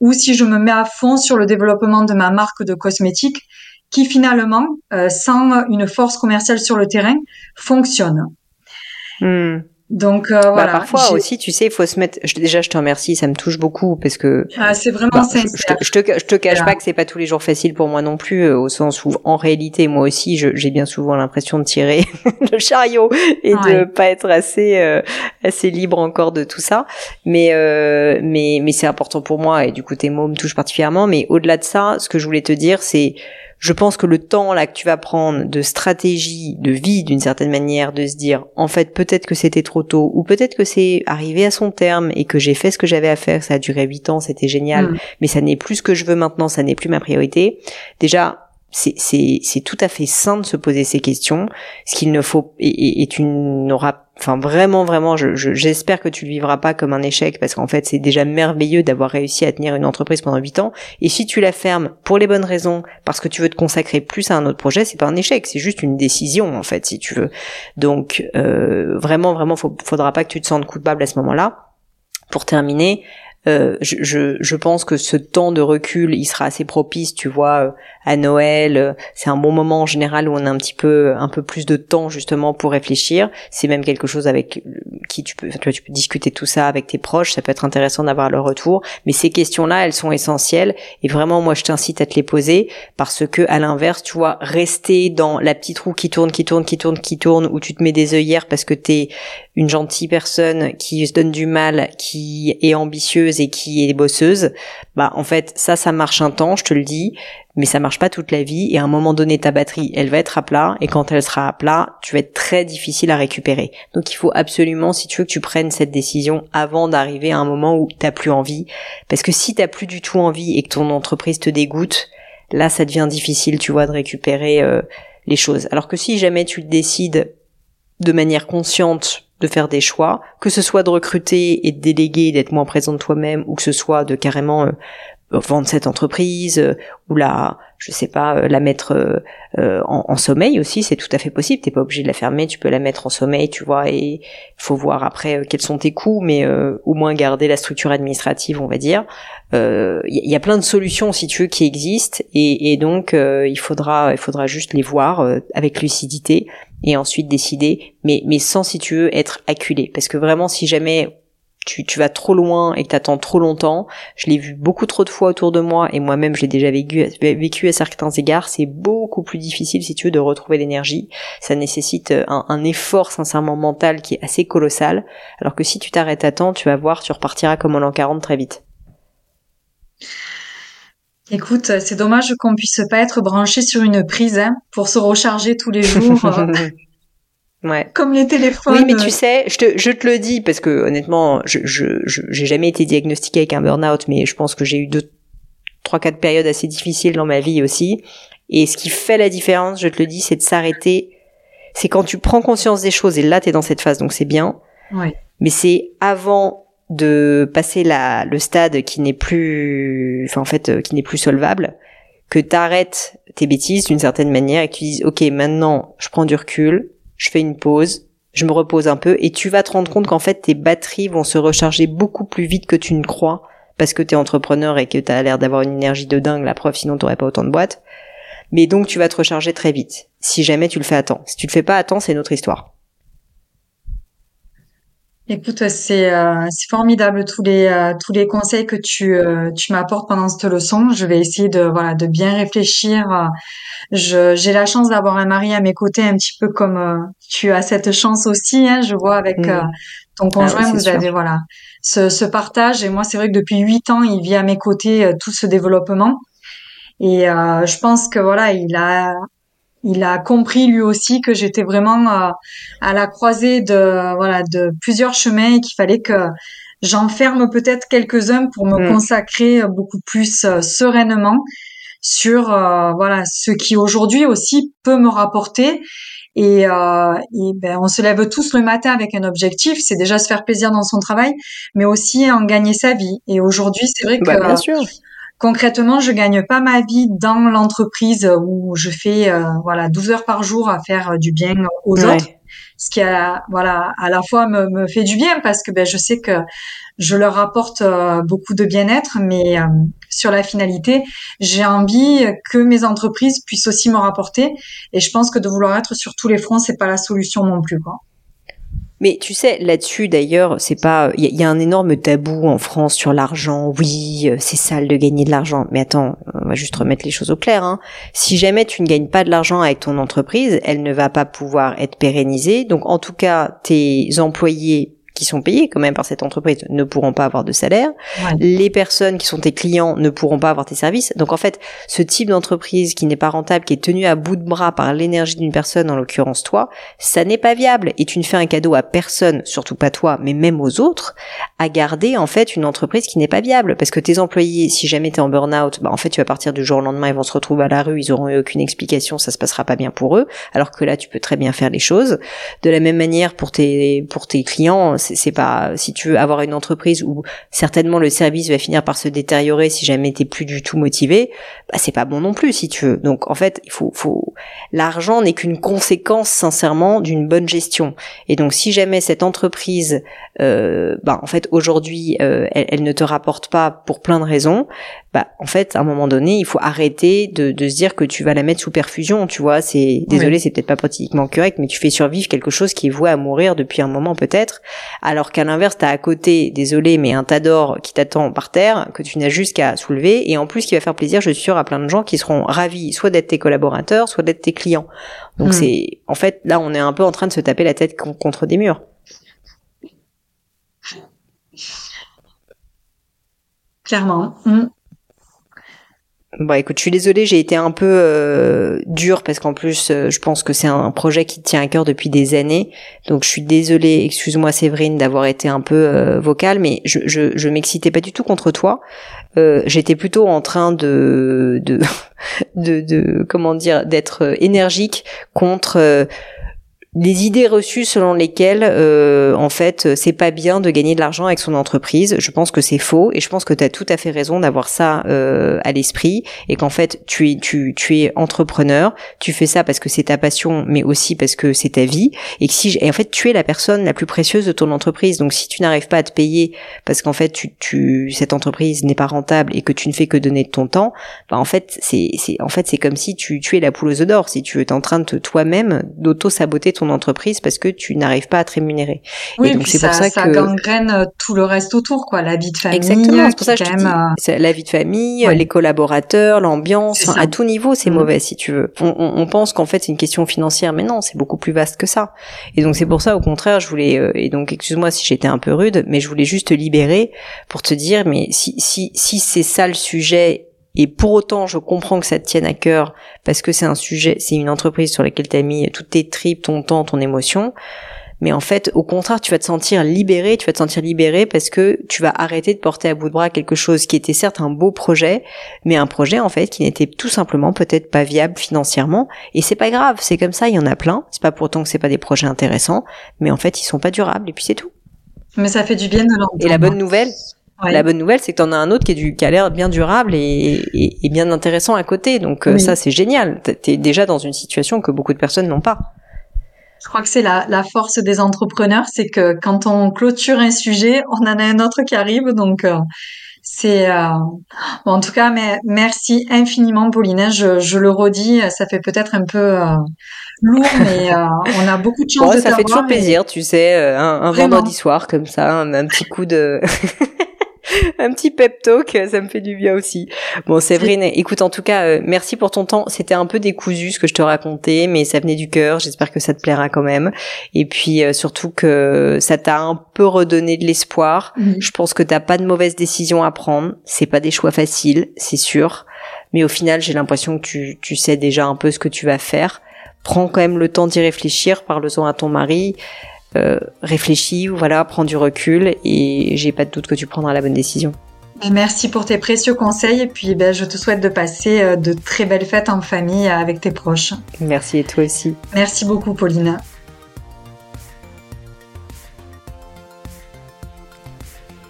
[0.00, 3.42] ou si je me mets à fond sur le développement de ma marque de cosmétiques
[3.90, 7.16] qui finalement euh, sans une force commerciale sur le terrain
[7.56, 8.26] fonctionne.
[9.20, 9.60] Hmm.
[9.90, 10.72] Donc euh, bah, voilà.
[10.72, 12.18] parfois aussi, tu sais, il faut se mettre.
[12.36, 14.46] déjà, je te remercie, ça me touche beaucoup parce que.
[14.58, 15.22] Ah, c'est vraiment bah,
[15.80, 18.02] Je, te, je te cache pas que c'est pas tous les jours facile pour moi
[18.02, 21.64] non plus, euh, au sens où en réalité, moi aussi, j'ai bien souvent l'impression de
[21.64, 22.04] tirer
[22.52, 23.08] le chariot
[23.42, 25.00] et de pas être assez euh,
[25.42, 26.86] assez libre encore de tout ça.
[27.24, 30.54] Mais euh, mais mais c'est important pour moi et du coup tes mots me touchent
[30.54, 31.06] particulièrement.
[31.06, 33.14] Mais au-delà de ça, ce que je voulais te dire, c'est
[33.58, 37.20] je pense que le temps là que tu vas prendre de stratégie, de vie d'une
[37.20, 40.64] certaine manière, de se dire en fait peut-être que c'était trop tôt ou peut-être que
[40.64, 43.54] c'est arrivé à son terme et que j'ai fait ce que j'avais à faire, ça
[43.54, 44.98] a duré huit ans, c'était génial, mm.
[45.20, 47.58] mais ça n'est plus ce que je veux maintenant, ça n'est plus ma priorité.
[48.00, 51.48] Déjà, c'est tout à fait sain de se poser ces questions.
[51.86, 56.32] Ce qu'il ne faut et, et, tu n'auras Enfin, vraiment, vraiment, j'espère que tu le
[56.32, 59.76] vivras pas comme un échec parce qu'en fait, c'est déjà merveilleux d'avoir réussi à tenir
[59.76, 60.72] une entreprise pendant huit ans.
[61.00, 64.00] Et si tu la fermes pour les bonnes raisons, parce que tu veux te consacrer
[64.00, 66.84] plus à un autre projet, c'est pas un échec, c'est juste une décision en fait,
[66.84, 67.30] si tu veux.
[67.76, 71.66] Donc, euh, vraiment, vraiment, faudra pas que tu te sentes coupable à ce moment-là.
[72.32, 73.04] Pour terminer,
[73.46, 77.58] euh, je, je, pense que ce temps de recul, il sera assez propice, tu vois,
[77.60, 77.70] euh,
[78.04, 78.76] à Noël.
[78.76, 81.42] Euh, c'est un bon moment en général où on a un petit peu, un peu
[81.42, 83.30] plus de temps justement pour réfléchir.
[83.50, 84.62] C'est même quelque chose avec
[85.08, 87.32] qui tu peux, tu, vois, tu peux discuter tout ça avec tes proches.
[87.32, 88.82] Ça peut être intéressant d'avoir leur retour.
[89.06, 90.74] Mais ces questions-là, elles sont essentielles.
[91.04, 94.38] Et vraiment, moi, je t'incite à te les poser parce que, à l'inverse, tu vois,
[94.40, 97.74] rester dans la petite roue qui tourne, qui tourne, qui tourne, qui tourne, où tu
[97.74, 99.08] te mets des œillères parce que t'es
[99.54, 104.52] une gentille personne qui se donne du mal, qui est ambitieuse et qui est bosseuse,
[104.96, 107.14] bah en fait ça ça marche un temps, je te le dis,
[107.56, 110.08] mais ça marche pas toute la vie et à un moment donné ta batterie elle
[110.08, 113.10] va être à plat et quand elle sera à plat, tu vas être très difficile
[113.10, 113.70] à récupérer.
[113.94, 117.38] Donc il faut absolument si tu veux que tu prennes cette décision avant d'arriver à
[117.38, 118.66] un moment où t'as plus envie
[119.08, 122.08] parce que si t'as plus du tout envie et que ton entreprise te dégoûte,
[122.52, 124.82] là ça devient difficile, tu vois, de récupérer euh,
[125.26, 125.68] les choses.
[125.70, 127.34] Alors que si jamais tu décides
[128.00, 132.32] de manière consciente de faire des choix, que ce soit de recruter et de déléguer,
[132.32, 134.66] d'être moins présent de toi-même, ou que ce soit de carrément
[135.34, 136.74] euh, vendre cette entreprise euh,
[137.10, 139.22] ou la je sais pas euh, la mettre
[139.56, 141.62] en, sommeil aussi c'est tout à fait possible.
[141.62, 144.20] T'es pas obligé de la fermer tu peux la mettre en sommeil tu vois et
[144.56, 146.46] faut voir après quels sont tes coûts mais
[146.84, 149.04] au moins garder la structure administrative on va dire.
[149.52, 153.58] Il y, a plein de solutions si tu veux qui existent et, et donc il
[153.58, 156.48] faudra il faudra juste les voir avec lucidité
[156.82, 159.90] et ensuite décider, mais, mais sans, si tu veux, être acculé.
[159.92, 161.18] Parce que vraiment, si jamais
[161.66, 163.86] tu, tu vas trop loin et que t'attends trop longtemps,
[164.16, 166.70] je l'ai vu beaucoup trop de fois autour de moi, et moi-même, je l'ai déjà
[166.70, 171.08] vécu, vécu à certains égards, c'est beaucoup plus difficile, si tu veux, de retrouver l'énergie.
[171.40, 175.04] Ça nécessite un, un effort, sincèrement, mental qui est assez colossal.
[175.40, 177.92] Alors que si tu t'arrêtes à temps, tu vas voir, tu repartiras comme en l'an
[177.92, 178.62] 40 très vite.
[181.30, 185.56] Écoute, c'est dommage qu'on puisse pas être branché sur une prise hein, pour se recharger
[185.56, 186.24] tous les jours.
[186.24, 186.70] Euh,
[187.64, 187.90] ouais.
[187.94, 188.74] Comme les téléphones.
[188.74, 192.00] Oui, mais tu sais, je te, je te le dis parce que honnêtement, je, je,
[192.06, 195.10] j'ai jamais été diagnostiquée avec un burn-out, mais je pense que j'ai eu deux,
[195.82, 198.02] trois, quatre périodes assez difficiles dans ma vie aussi.
[198.48, 201.10] Et ce qui fait la différence, je te le dis, c'est de s'arrêter.
[201.74, 204.14] C'est quand tu prends conscience des choses et là, tu es dans cette phase, donc
[204.14, 204.58] c'est bien.
[204.92, 205.14] Ouais.
[205.40, 210.80] Mais c'est avant de passer la, le stade qui n'est plus, enfin en fait, euh,
[210.80, 211.74] qui n'est plus solvable,
[212.30, 216.24] que t'arrêtes tes bêtises d'une certaine manière et que tu dises, ok, maintenant, je prends
[216.24, 219.72] du recul, je fais une pause, je me repose un peu, et tu vas te
[219.72, 223.02] rendre compte qu'en fait, tes batteries vont se recharger beaucoup plus vite que tu ne
[223.02, 223.42] crois,
[223.76, 226.76] parce que t'es entrepreneur et que t'as l'air d'avoir une énergie de dingue, la preuve,
[226.76, 227.82] sinon t'aurais pas autant de boîtes.
[228.50, 231.22] Mais donc, tu vas te recharger très vite, si jamais tu le fais à temps.
[231.26, 232.74] Si tu le fais pas à temps, c'est une autre histoire.
[235.30, 239.72] Écoute, c'est euh, c'est formidable tous les euh, tous les conseils que tu euh, tu
[239.72, 240.88] m'apportes pendant cette leçon.
[240.94, 243.04] Je vais essayer de voilà de bien réfléchir.
[243.92, 247.50] Je j'ai la chance d'avoir un mari à mes côtés, un petit peu comme tu
[247.50, 248.66] as cette chance aussi.
[248.66, 249.70] Hein, je vois avec mm.
[250.16, 251.40] ton ah conjoint, vous avez voilà
[251.82, 252.82] ce, ce partage.
[252.82, 255.44] Et moi, c'est vrai que depuis huit ans, il vit à mes côtés tout ce
[255.44, 256.20] développement.
[257.00, 259.12] Et je pense que voilà, il a
[259.84, 262.30] il a compris lui aussi que j'étais vraiment euh,
[262.80, 266.28] à la croisée de voilà de plusieurs chemins et qu'il fallait que
[266.82, 268.92] j'enferme peut-être quelques-uns pour me mm.
[268.92, 271.38] consacrer beaucoup plus euh, sereinement
[272.00, 275.80] sur euh, voilà ce qui aujourd'hui aussi peut me rapporter
[276.36, 280.28] et, et ben, on se lève tous le matin avec un objectif, c'est déjà se
[280.28, 281.32] faire plaisir dans son travail,
[281.74, 283.18] mais aussi en gagner sa vie.
[283.26, 284.78] Et aujourd'hui, c'est vrai bah, que bien sûr
[285.38, 290.24] concrètement, je gagne pas ma vie dans l'entreprise où je fais euh, voilà 12 heures
[290.24, 292.26] par jour à faire du bien aux autres,
[292.76, 295.86] ce qui a, voilà à la fois me, me, fait du bien parce que ben,
[295.86, 296.40] je sais que
[296.98, 299.66] je leur apporte euh, beaucoup de bien-être, mais euh,
[300.10, 301.04] sur la finalité,
[301.38, 304.52] j'ai envie que mes entreprises puissent aussi me rapporter.
[304.92, 307.44] Et je pense que de vouloir être sur tous les fronts, c'est pas la solution
[307.44, 307.98] non plus, quoi.
[309.00, 312.94] Mais tu sais, là-dessus d'ailleurs, c'est pas, il y, a un énorme tabou en France
[312.94, 313.72] sur l'argent.
[313.78, 315.66] Oui, euh, c'est sale de gagner de l'argent.
[315.70, 317.62] Mais attends, on va juste remettre les choses au clair.
[317.62, 317.78] Hein.
[318.12, 321.24] Si jamais tu ne gagnes pas de l'argent avec ton entreprise, elle ne va pas
[321.24, 322.64] pouvoir être pérennisée.
[322.64, 326.84] Donc en tout cas, tes employés qui sont payés quand même par cette entreprise ne
[326.84, 327.90] pourront pas avoir de salaire.
[328.38, 331.12] Les personnes qui sont tes clients ne pourront pas avoir tes services.
[331.16, 334.36] Donc en fait, ce type d'entreprise qui n'est pas rentable, qui est tenue à bout
[334.36, 337.94] de bras par l'énergie d'une personne, en l'occurrence toi, ça n'est pas viable.
[337.98, 341.16] Et tu ne fais un cadeau à personne, surtout pas toi, mais même aux autres,
[341.58, 343.74] à garder en fait une entreprise qui n'est pas viable.
[343.76, 346.24] Parce que tes employés, si jamais tu es en burn-out, bah en fait tu vas
[346.24, 348.38] partir du jour au lendemain, ils vont se retrouver à la rue, ils auront eu
[348.38, 350.28] aucune explication, ça se passera pas bien pour eux.
[350.52, 352.18] Alors que là, tu peux très bien faire les choses.
[352.62, 356.42] De la même manière pour tes pour tes clients, c'est pas si tu veux avoir
[356.42, 360.44] une entreprise où certainement le service va finir par se détériorer si jamais t'es plus
[360.44, 361.30] du tout motivé,
[361.70, 362.96] bah c'est pas bon non plus si tu veux.
[362.96, 364.34] Donc en fait, il faut faut
[364.72, 367.94] l'argent n'est qu'une conséquence sincèrement d'une bonne gestion.
[368.28, 370.02] Et donc si jamais cette entreprise
[370.40, 374.24] euh, bah en fait aujourd'hui euh, elle, elle, ne te rapporte pas pour plein de
[374.24, 374.66] raisons,
[375.12, 378.04] bah en fait à un moment donné il faut arrêter de, de se dire que
[378.04, 381.58] tu vas la mettre sous perfusion tu vois c'est désolé c'est peut-être pas politiquement correct
[381.58, 384.60] mais tu fais survivre quelque chose qui est voué à mourir depuis un moment peut-être
[385.02, 388.90] alors qu'à l'inverse t'as à côté désolé mais un tas d'or qui t'attend par terre
[388.94, 391.42] que tu n'as juste qu'à soulever et en plus qui va faire plaisir je suis
[391.42, 394.52] sûre à plein de gens qui seront ravis soit d'être tes collaborateurs soit d'être tes
[394.52, 394.86] clients
[395.38, 395.52] donc hmm.
[395.52, 397.96] c'est en fait là on est un peu en train de se taper la tête
[397.96, 398.82] contre des murs
[403.84, 404.66] clairement hmm.
[406.38, 410.10] Bon, écoute, je suis désolée, j'ai été un peu euh, dure parce qu'en plus, euh,
[410.10, 412.70] je pense que c'est un projet qui tient à cœur depuis des années.
[413.06, 417.32] Donc, je suis désolée, excuse-moi Séverine, d'avoir été un peu euh, vocale, mais je, je,
[417.34, 418.82] je m'excitais pas du tout contre toi.
[419.38, 421.80] Euh, j'étais plutôt en train de, de,
[422.56, 426.06] de, de comment dire, d'être énergique contre
[426.94, 431.26] des idées reçues selon lesquelles euh, en fait c'est pas bien de gagner de l'argent
[431.26, 432.16] avec son entreprise.
[432.18, 434.40] Je pense que c'est faux et je pense que tu as tout à fait raison
[434.40, 439.34] d'avoir ça euh, à l'esprit et qu'en fait tu es tu tu es entrepreneur, tu
[439.34, 442.48] fais ça parce que c'est ta passion mais aussi parce que c'est ta vie et
[442.48, 445.18] que si et en fait tu es la personne la plus précieuse de ton entreprise.
[445.18, 446.52] Donc si tu n'arrives pas à te payer
[446.86, 450.06] parce qu'en fait tu tu cette entreprise n'est pas rentable et que tu ne fais
[450.06, 450.94] que donner de ton temps,
[451.30, 453.90] bah en fait c'est c'est en fait c'est comme si tu tu es la poule
[453.90, 457.58] aux œufs d'or si tu es en train de toi-même d'auto saboter ton entreprise parce
[457.58, 459.02] que tu n'arrives pas à te rémunérer.
[459.38, 462.36] Oui, et donc c'est pour ça, ça gangrène euh, tout le reste autour, quoi, la
[462.36, 462.76] vie de famille.
[462.76, 467.08] Exactement, c'est pour ça que je dis, euh, la vie de famille, les collaborateurs, l'ambiance,
[467.16, 467.94] à tout niveau, c'est mm.
[467.94, 468.72] mauvais si tu veux.
[468.80, 471.76] On, on, pense qu'en fait c'est une question financière, mais non, c'est beaucoup plus vaste
[471.76, 472.14] que ça.
[472.56, 475.28] Et donc c'est pour ça, au contraire, je voulais, euh, et donc excuse-moi si j'étais
[475.28, 477.12] un peu rude, mais je voulais juste te libérer
[477.48, 480.47] pour te dire, mais si si si c'est ça le sujet
[480.78, 483.74] et pour autant, je comprends que ça te tienne à cœur parce que c'est un
[483.74, 487.00] sujet, c'est une entreprise sur laquelle tu as mis toutes tes tripes, ton temps, ton
[487.00, 487.52] émotion.
[488.20, 491.26] Mais en fait, au contraire, tu vas te sentir libéré, tu vas te sentir libéré
[491.26, 494.12] parce que tu vas arrêter de porter à bout de bras quelque chose qui était
[494.12, 495.24] certes un beau projet,
[495.64, 499.08] mais un projet en fait qui n'était tout simplement peut-être pas viable financièrement.
[499.34, 501.04] Et c'est pas grave, c'est comme ça, il y en a plein.
[501.10, 502.84] C'est pas pour autant que c'est pas des projets intéressants,
[503.18, 504.70] mais en fait, ils sont pas durables et puis c'est tout.
[505.36, 506.44] Mais ça fait du bien de l'entendre.
[506.44, 507.10] Et la bonne nouvelle,
[507.64, 509.30] la bonne nouvelle, c'est que tu en as un autre qui, est du, qui a
[509.30, 512.18] l'air bien durable et, et, bien intéressant à côté.
[512.18, 513.40] Donc euh, ça, c'est génial.
[513.62, 515.78] Tu es déjà dans une situation que beaucoup de personnes n'ont pas.
[516.80, 520.52] Je crois que c'est la, la, force des entrepreneurs, c'est que quand on clôture un
[520.52, 522.28] sujet, on en a un autre qui arrive.
[522.28, 522.78] Donc euh,
[523.42, 524.10] c'est euh...
[524.86, 527.32] bon, en tout cas, mais merci infiniment, Pauline.
[527.32, 529.74] Je, je le redis, ça fait peut-être un peu euh,
[530.40, 531.26] lourd, mais euh,
[531.60, 532.36] on a beaucoup de chance.
[532.36, 536.04] Bon, ça fait toujours plaisir, tu sais, un, un vendredi soir comme ça, un petit
[536.04, 536.60] coup de
[537.98, 540.08] un petit pep talk, ça me fait du bien aussi.
[540.46, 542.84] Bon, Séverine, écoute, en tout cas, euh, merci pour ton temps.
[542.88, 545.78] C'était un peu décousu ce que je te racontais, mais ça venait du cœur.
[545.78, 547.12] J'espère que ça te plaira quand même.
[547.54, 551.32] Et puis euh, surtout que ça t'a un peu redonné de l'espoir.
[551.36, 551.56] Mhm.
[551.58, 553.74] Je pense que t'as pas de mauvaises décisions à prendre.
[553.84, 555.86] C'est pas des choix faciles, c'est sûr.
[556.32, 559.06] Mais au final, j'ai l'impression que tu, tu sais déjà un peu ce que tu
[559.06, 559.62] vas faire.
[560.04, 562.76] Prends quand même le temps d'y réfléchir, parle-en à ton mari
[563.36, 567.40] euh, réfléchis, voilà, prends du recul et j'ai pas de doute que tu prendras la
[567.40, 567.92] bonne décision.
[568.50, 571.92] Merci pour tes précieux conseils et puis ben, je te souhaite de passer euh, de
[571.92, 574.14] très belles fêtes en famille avec tes proches.
[574.40, 575.34] Merci et toi aussi.
[575.54, 576.58] Merci beaucoup Paulina.